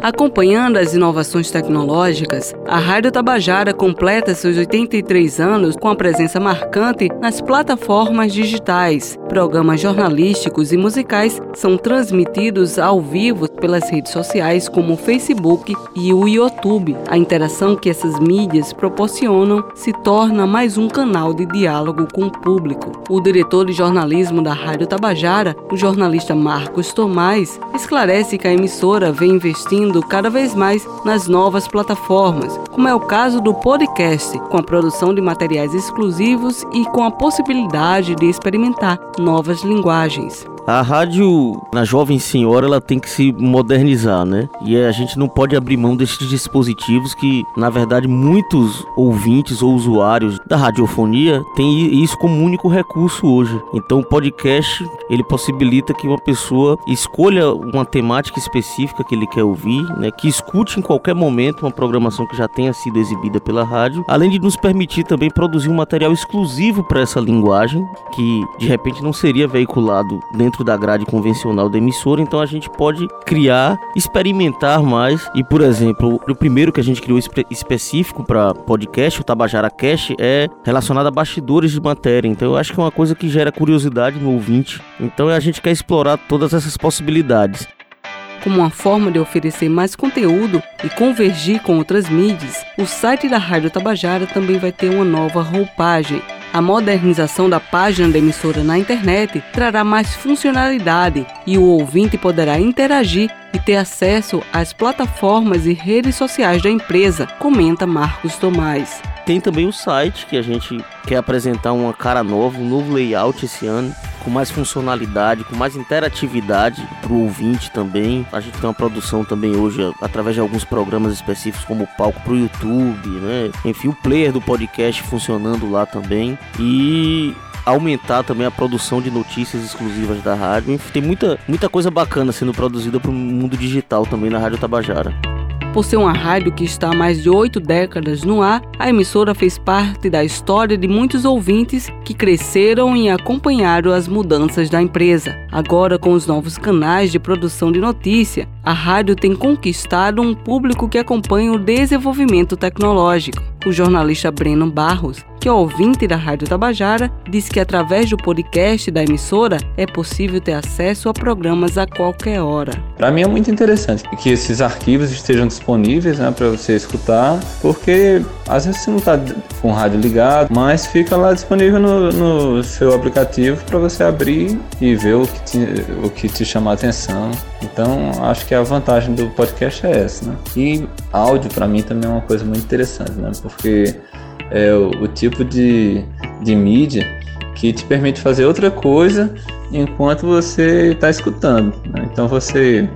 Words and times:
Acompanhando 0.00 0.76
as 0.76 0.94
inovações 0.94 1.50
tecnológicas, 1.50 2.54
a 2.68 2.78
Rádio 2.78 3.10
Tabajara 3.10 3.74
completa 3.74 4.32
seus 4.32 4.56
83 4.56 5.40
anos 5.40 5.74
com 5.74 5.88
a 5.88 5.96
presença 5.96 6.38
marcante 6.38 7.08
nas 7.20 7.40
plataformas 7.40 8.32
digitais. 8.32 9.18
Programas 9.28 9.80
jornalísticos 9.80 10.72
e 10.72 10.76
musicais 10.76 11.42
são 11.52 11.76
transmitidos 11.76 12.78
ao 12.78 13.00
vivo 13.00 13.50
pelas 13.50 13.90
redes 13.90 14.12
sociais 14.12 14.68
como 14.68 14.94
o 14.94 14.96
Facebook 14.96 15.74
e 15.96 16.14
o 16.14 16.28
YouTube. 16.28 16.96
A 17.08 17.18
interação 17.18 17.74
que 17.74 17.90
essas 17.90 18.20
mídias 18.20 18.72
proporcionam 18.72 19.64
se 19.74 19.92
torna 20.04 20.46
mais 20.46 20.78
um 20.78 20.88
canal 20.88 21.34
de 21.34 21.44
diálogo 21.44 22.06
com 22.14 22.26
o 22.26 22.30
público. 22.30 22.92
O 23.10 23.20
diretor 23.20 23.66
de 23.66 23.72
jornalismo 23.72 24.42
da 24.42 24.52
Rádio 24.52 24.86
Tabajara, 24.86 25.56
o 25.72 25.76
jornalista 25.76 26.36
Marcos 26.36 26.92
Tomás, 26.92 27.58
esclarece 27.74 28.38
que 28.38 28.46
a 28.46 28.52
emissora 28.52 29.10
vem 29.10 29.32
investindo 29.32 29.87
investindo 29.88 30.02
cada 30.02 30.28
vez 30.28 30.54
mais 30.54 30.86
nas 31.04 31.26
novas 31.26 31.66
plataformas, 31.66 32.58
como 32.70 32.88
é 32.88 32.94
o 32.94 33.00
caso 33.00 33.40
do 33.40 33.54
podcast, 33.54 34.38
com 34.50 34.58
a 34.58 34.62
produção 34.62 35.14
de 35.14 35.20
materiais 35.20 35.74
exclusivos 35.74 36.64
e 36.72 36.84
com 36.86 37.02
a 37.02 37.10
possibilidade 37.10 38.14
de 38.14 38.26
experimentar 38.26 38.98
novas 39.18 39.62
linguagens. 39.62 40.46
A 40.68 40.82
rádio, 40.82 41.58
na 41.72 41.82
jovem 41.82 42.18
senhora, 42.18 42.66
ela 42.66 42.78
tem 42.78 43.00
que 43.00 43.08
se 43.08 43.32
modernizar, 43.32 44.26
né? 44.26 44.50
E 44.60 44.76
a 44.76 44.92
gente 44.92 45.18
não 45.18 45.26
pode 45.26 45.56
abrir 45.56 45.78
mão 45.78 45.96
desses 45.96 46.28
dispositivos 46.28 47.14
que, 47.14 47.42
na 47.56 47.70
verdade, 47.70 48.06
muitos 48.06 48.84
ouvintes 48.94 49.62
ou 49.62 49.72
usuários 49.72 50.38
da 50.46 50.58
radiofonia 50.58 51.42
têm 51.56 52.02
isso 52.04 52.18
como 52.18 52.44
único 52.44 52.68
recurso 52.68 53.26
hoje. 53.26 53.58
Então, 53.72 54.00
o 54.00 54.04
podcast, 54.04 54.86
ele 55.08 55.24
possibilita 55.24 55.94
que 55.94 56.06
uma 56.06 56.18
pessoa 56.18 56.76
escolha 56.86 57.50
uma 57.50 57.86
temática 57.86 58.38
específica 58.38 59.02
que 59.02 59.14
ele 59.14 59.26
quer 59.26 59.44
ouvir, 59.44 59.82
né? 59.96 60.10
Que 60.10 60.28
escute 60.28 60.78
em 60.78 60.82
qualquer 60.82 61.14
momento 61.14 61.62
uma 61.62 61.72
programação 61.72 62.26
que 62.26 62.36
já 62.36 62.46
tenha 62.46 62.74
sido 62.74 62.98
exibida 62.98 63.40
pela 63.40 63.64
rádio, 63.64 64.04
além 64.06 64.28
de 64.28 64.38
nos 64.38 64.54
permitir 64.54 65.04
também 65.04 65.30
produzir 65.30 65.70
um 65.70 65.76
material 65.76 66.12
exclusivo 66.12 66.84
para 66.84 67.00
essa 67.00 67.18
linguagem 67.18 67.82
que, 68.12 68.44
de 68.58 68.66
repente, 68.66 69.02
não 69.02 69.14
seria 69.14 69.48
veiculado 69.48 70.20
dentro 70.34 70.57
dentro 70.58 70.64
da 70.64 70.76
grade 70.76 71.04
convencional 71.04 71.68
da 71.68 71.78
emissora, 71.78 72.20
então 72.20 72.40
a 72.40 72.46
gente 72.46 72.68
pode 72.70 73.06
criar, 73.24 73.78
experimentar 73.94 74.82
mais. 74.82 75.28
E, 75.34 75.44
por 75.44 75.60
exemplo, 75.60 76.20
o 76.28 76.34
primeiro 76.34 76.72
que 76.72 76.80
a 76.80 76.84
gente 76.84 77.00
criou 77.00 77.18
espe 77.18 77.46
específico 77.50 78.24
para 78.24 78.54
podcast, 78.54 79.20
o 79.20 79.24
Tabajara 79.24 79.70
Cash, 79.70 80.12
é 80.18 80.48
relacionado 80.64 81.06
a 81.06 81.10
bastidores 81.10 81.70
de 81.72 81.80
matéria. 81.80 82.28
Então 82.28 82.48
eu 82.48 82.56
acho 82.56 82.72
que 82.72 82.80
é 82.80 82.82
uma 82.82 82.90
coisa 82.90 83.14
que 83.14 83.28
gera 83.28 83.52
curiosidade 83.52 84.18
no 84.18 84.32
ouvinte. 84.32 84.80
Então 84.98 85.28
a 85.28 85.40
gente 85.40 85.60
quer 85.60 85.70
explorar 85.70 86.16
todas 86.16 86.52
essas 86.52 86.76
possibilidades 86.76 87.66
como 88.42 88.60
uma 88.60 88.70
forma 88.70 89.10
de 89.10 89.18
oferecer 89.18 89.68
mais 89.68 89.96
conteúdo 89.96 90.62
e 90.84 90.88
convergir 90.90 91.60
com 91.60 91.76
outras 91.76 92.08
mídias, 92.08 92.64
o 92.78 92.86
site 92.86 93.28
da 93.28 93.36
Rádio 93.36 93.68
Tabajara 93.68 94.28
também 94.28 94.58
vai 94.58 94.70
ter 94.70 94.88
uma 94.90 95.04
nova 95.04 95.42
roupagem. 95.42 96.22
A 96.52 96.62
modernização 96.62 97.48
da 97.48 97.60
página 97.60 98.08
da 98.08 98.18
emissora 98.18 98.64
na 98.64 98.78
internet 98.78 99.42
trará 99.52 99.84
mais 99.84 100.14
funcionalidade 100.14 101.26
e 101.46 101.58
o 101.58 101.62
ouvinte 101.62 102.16
poderá 102.16 102.58
interagir 102.58 103.30
e 103.52 103.58
ter 103.58 103.76
acesso 103.76 104.42
às 104.52 104.72
plataformas 104.72 105.66
e 105.66 105.72
redes 105.72 106.16
sociais 106.16 106.62
da 106.62 106.70
empresa, 106.70 107.26
comenta 107.38 107.86
Marcos 107.86 108.36
Tomás. 108.36 109.00
Tem 109.24 109.40
também 109.40 109.66
o 109.66 109.72
site 109.72 110.24
que 110.24 110.38
a 110.38 110.42
gente 110.42 110.82
quer 111.06 111.16
apresentar 111.16 111.72
uma 111.72 111.92
cara 111.92 112.24
nova, 112.24 112.58
um 112.58 112.66
novo 112.66 112.94
layout 112.94 113.44
esse 113.44 113.66
ano, 113.66 113.94
com 114.24 114.30
mais 114.30 114.50
funcionalidade, 114.50 115.44
com 115.44 115.54
mais 115.54 115.76
interatividade 115.76 116.86
para 117.02 117.12
o 117.12 117.24
ouvinte 117.24 117.70
também. 117.70 118.26
A 118.32 118.40
gente 118.40 118.58
tem 118.58 118.68
uma 118.68 118.74
produção 118.74 119.24
também 119.24 119.54
hoje 119.54 119.82
através 120.00 120.34
de 120.34 120.40
alguns 120.40 120.64
programas 120.64 121.12
específicos 121.12 121.66
como 121.66 121.84
o 121.84 121.86
palco 121.86 122.20
para 122.20 122.32
o 122.32 122.38
YouTube, 122.38 123.08
né? 123.20 123.50
Enfim, 123.64 123.88
o 123.88 123.94
player 123.94 124.32
do 124.32 124.40
podcast 124.40 125.02
funcionando 125.02 125.70
lá 125.70 125.84
também 125.84 126.38
e 126.58 127.34
aumentar 127.68 128.22
também 128.22 128.46
a 128.46 128.50
produção 128.50 129.00
de 129.00 129.10
notícias 129.10 129.64
exclusivas 129.64 130.22
da 130.22 130.34
rádio. 130.34 130.78
Tem 130.92 131.02
muita, 131.02 131.38
muita 131.46 131.68
coisa 131.68 131.90
bacana 131.90 132.32
sendo 132.32 132.52
produzida 132.52 132.98
para 132.98 133.10
o 133.10 133.14
mundo 133.14 133.56
digital 133.56 134.06
também 134.06 134.30
na 134.30 134.38
Rádio 134.38 134.58
Tabajara. 134.58 135.14
Por 135.72 135.84
ser 135.84 135.96
uma 135.96 136.12
rádio 136.12 136.50
que 136.50 136.64
está 136.64 136.90
há 136.90 136.96
mais 136.96 137.22
de 137.22 137.28
oito 137.28 137.60
décadas 137.60 138.24
no 138.24 138.42
ar, 138.42 138.62
a 138.78 138.88
emissora 138.88 139.34
fez 139.34 139.58
parte 139.58 140.08
da 140.08 140.24
história 140.24 140.78
de 140.78 140.88
muitos 140.88 141.24
ouvintes 141.24 141.88
que 142.04 142.14
cresceram 142.14 142.96
e 142.96 143.10
acompanharam 143.10 143.92
as 143.92 144.08
mudanças 144.08 144.70
da 144.70 144.80
empresa. 144.80 145.36
Agora, 145.52 145.98
com 145.98 146.12
os 146.12 146.26
novos 146.26 146.56
canais 146.56 147.12
de 147.12 147.18
produção 147.18 147.70
de 147.70 147.80
notícia, 147.80 148.48
a 148.64 148.72
rádio 148.72 149.14
tem 149.14 149.36
conquistado 149.36 150.22
um 150.22 150.34
público 150.34 150.88
que 150.88 150.98
acompanha 150.98 151.52
o 151.52 151.58
desenvolvimento 151.58 152.56
tecnológico. 152.56 153.42
O 153.66 153.72
jornalista 153.72 154.30
Breno 154.30 154.70
Barros 154.70 155.24
que 155.38 155.48
é 155.48 155.52
ouvinte 155.52 156.06
da 156.06 156.16
Rádio 156.16 156.48
Tabajara, 156.48 157.10
disse 157.28 157.50
que 157.50 157.60
através 157.60 158.10
do 158.10 158.16
podcast 158.16 158.90
da 158.90 159.02
emissora 159.02 159.58
é 159.76 159.86
possível 159.86 160.40
ter 160.40 160.54
acesso 160.54 161.08
a 161.08 161.12
programas 161.12 161.78
a 161.78 161.86
qualquer 161.86 162.40
hora. 162.40 162.72
Para 162.96 163.10
mim 163.10 163.22
é 163.22 163.26
muito 163.26 163.50
interessante 163.50 164.04
que 164.16 164.30
esses 164.30 164.60
arquivos 164.60 165.10
estejam 165.12 165.46
disponíveis 165.46 166.18
né, 166.18 166.30
para 166.30 166.50
você 166.50 166.74
escutar, 166.74 167.38
porque 167.62 168.22
às 168.48 168.66
vezes 168.66 168.82
você 168.82 168.90
não 168.90 168.98
está 168.98 169.18
com 169.62 169.70
o 169.70 169.72
rádio 169.72 170.00
ligado, 170.00 170.48
mas 170.52 170.86
fica 170.86 171.16
lá 171.16 171.32
disponível 171.32 171.78
no, 171.78 172.12
no 172.12 172.64
seu 172.64 172.94
aplicativo 172.94 173.62
para 173.64 173.78
você 173.78 174.02
abrir 174.02 174.58
e 174.80 174.94
ver 174.96 175.14
o 175.14 175.26
que 175.26 175.40
te, 175.44 175.58
o 176.04 176.10
que 176.10 176.28
te 176.28 176.44
chama 176.44 176.72
a 176.72 176.74
atenção. 176.74 177.30
Então 177.62 178.10
acho 178.24 178.46
que 178.46 178.54
a 178.54 178.62
vantagem 178.62 179.14
do 179.14 179.28
podcast 179.30 179.86
é 179.86 180.04
essa. 180.04 180.26
Né? 180.26 180.36
E 180.56 180.88
áudio 181.12 181.50
para 181.50 181.66
mim 181.66 181.82
também 181.82 182.08
é 182.08 182.12
uma 182.12 182.22
coisa 182.22 182.44
muito 182.44 182.60
interessante, 182.60 183.12
né? 183.12 183.30
porque 183.42 183.94
é 184.50 184.72
o, 184.72 184.90
o 185.02 185.08
tipo 185.08 185.44
de, 185.44 186.04
de 186.42 186.54
mídia 186.54 187.06
que 187.54 187.72
te 187.72 187.84
permite 187.84 188.20
fazer 188.20 188.44
outra 188.44 188.70
coisa 188.70 189.34
enquanto 189.72 190.26
você 190.26 190.92
está 190.92 191.10
escutando. 191.10 191.74
Né? 191.88 192.08
Então 192.12 192.28
você 192.28 192.88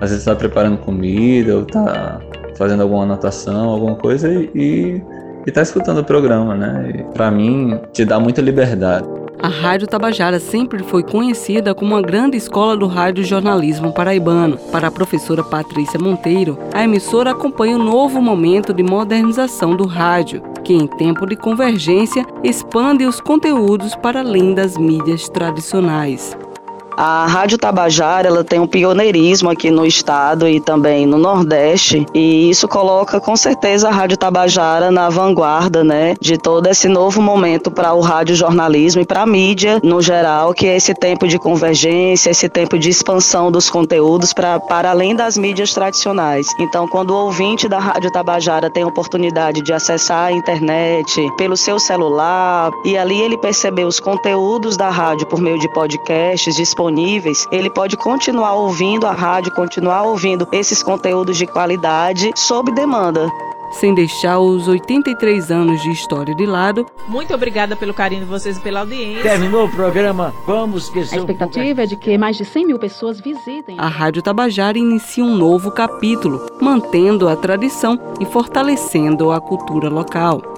às 0.00 0.10
vezes 0.10 0.18
está 0.18 0.34
preparando 0.34 0.78
comida 0.78 1.54
ou 1.54 1.62
está 1.62 2.20
fazendo 2.56 2.82
alguma 2.82 3.04
anotação, 3.04 3.68
alguma 3.70 3.94
coisa 3.94 4.30
e 4.32 5.00
está 5.46 5.62
escutando 5.62 5.98
o 5.98 6.04
programa, 6.04 6.54
né? 6.54 7.06
Para 7.14 7.30
mim 7.30 7.78
te 7.92 8.04
dá 8.04 8.18
muita 8.20 8.42
liberdade. 8.42 9.08
A 9.40 9.46
Rádio 9.46 9.86
Tabajara 9.86 10.40
sempre 10.40 10.82
foi 10.82 11.04
conhecida 11.04 11.72
como 11.72 11.94
uma 11.94 12.02
grande 12.02 12.36
escola 12.36 12.76
do 12.76 12.88
rádio 12.88 13.22
jornalismo 13.22 13.92
paraibano. 13.92 14.58
Para 14.72 14.88
a 14.88 14.90
professora 14.90 15.44
Patrícia 15.44 15.98
Monteiro, 15.98 16.58
a 16.74 16.82
emissora 16.82 17.30
acompanha 17.30 17.76
um 17.76 17.84
novo 17.84 18.20
momento 18.20 18.72
de 18.74 18.82
modernização 18.82 19.76
do 19.76 19.86
rádio, 19.86 20.42
que 20.68 20.74
em 20.74 20.86
tempo 20.86 21.26
de 21.26 21.34
convergência 21.34 22.26
expande 22.44 23.06
os 23.06 23.22
conteúdos 23.22 23.94
para 23.94 24.20
além 24.20 24.52
das 24.52 24.76
mídias 24.76 25.26
tradicionais. 25.26 26.36
A 27.00 27.28
Rádio 27.28 27.56
Tabajara 27.58 28.26
ela 28.26 28.42
tem 28.42 28.58
um 28.58 28.66
pioneirismo 28.66 29.48
aqui 29.48 29.70
no 29.70 29.86
estado 29.86 30.48
e 30.48 30.58
também 30.58 31.06
no 31.06 31.16
Nordeste, 31.16 32.04
e 32.12 32.50
isso 32.50 32.66
coloca 32.66 33.20
com 33.20 33.36
certeza 33.36 33.86
a 33.88 33.92
Rádio 33.92 34.16
Tabajara 34.16 34.90
na 34.90 35.08
vanguarda, 35.08 35.84
né, 35.84 36.16
de 36.20 36.36
todo 36.36 36.66
esse 36.66 36.88
novo 36.88 37.22
momento 37.22 37.70
para 37.70 37.94
o 37.94 38.00
rádio 38.00 38.34
jornalismo 38.34 39.00
e 39.00 39.06
para 39.06 39.22
a 39.22 39.26
mídia 39.26 39.78
no 39.80 40.02
geral, 40.02 40.52
que 40.52 40.66
é 40.66 40.74
esse 40.74 40.92
tempo 40.92 41.28
de 41.28 41.38
convergência, 41.38 42.30
esse 42.30 42.48
tempo 42.48 42.76
de 42.76 42.90
expansão 42.90 43.52
dos 43.52 43.70
conteúdos 43.70 44.32
para 44.32 44.58
para 44.58 44.90
além 44.90 45.14
das 45.14 45.38
mídias 45.38 45.72
tradicionais. 45.72 46.48
Então, 46.58 46.88
quando 46.88 47.10
o 47.10 47.26
ouvinte 47.26 47.68
da 47.68 47.78
Rádio 47.78 48.10
Tabajara 48.10 48.70
tem 48.70 48.82
a 48.82 48.88
oportunidade 48.88 49.62
de 49.62 49.72
acessar 49.72 50.26
a 50.26 50.32
internet 50.32 51.14
pelo 51.36 51.56
seu 51.56 51.78
celular 51.78 52.72
e 52.84 52.98
ali 52.98 53.20
ele 53.20 53.38
perceber 53.38 53.84
os 53.84 54.00
conteúdos 54.00 54.76
da 54.76 54.90
rádio 54.90 55.28
por 55.28 55.40
meio 55.40 55.60
de 55.60 55.72
podcasts 55.72 56.56
disponíveis 56.56 56.87
disponíveis, 56.88 57.46
ele 57.50 57.70
pode 57.70 57.96
continuar 57.96 58.54
ouvindo 58.54 59.06
a 59.06 59.12
rádio, 59.12 59.52
continuar 59.52 60.02
ouvindo 60.02 60.48
esses 60.52 60.82
conteúdos 60.82 61.36
de 61.36 61.46
qualidade 61.46 62.32
sob 62.34 62.72
demanda 62.72 63.28
sem 63.70 63.94
deixar 63.94 64.38
os 64.38 64.66
83 64.66 65.50
anos 65.50 65.82
de 65.82 65.90
história 65.90 66.34
de 66.34 66.46
lado. 66.46 66.86
Muito 67.06 67.34
obrigada 67.34 67.76
pelo 67.76 67.92
carinho 67.92 68.22
de 68.22 68.26
vocês 68.26 68.56
e 68.56 68.60
pela 68.60 68.80
audiência. 68.80 69.22
Terminou 69.22 69.66
o 69.66 69.70
programa, 69.70 70.32
vamos 70.46 70.84
esquecer. 70.84 71.16
A 71.16 71.18
expectativa 71.18 71.82
é 71.82 71.86
de 71.86 71.94
que 71.94 72.16
mais 72.16 72.38
de 72.38 72.46
100 72.46 72.66
mil 72.66 72.78
pessoas 72.78 73.20
visitem. 73.20 73.76
A 73.78 73.86
Rádio 73.86 74.22
Tabajara 74.22 74.78
inicia 74.78 75.22
um 75.22 75.36
novo 75.36 75.70
capítulo, 75.70 76.46
mantendo 76.62 77.28
a 77.28 77.36
tradição 77.36 78.00
e 78.18 78.24
fortalecendo 78.24 79.30
a 79.30 79.38
cultura 79.38 79.90
local. 79.90 80.57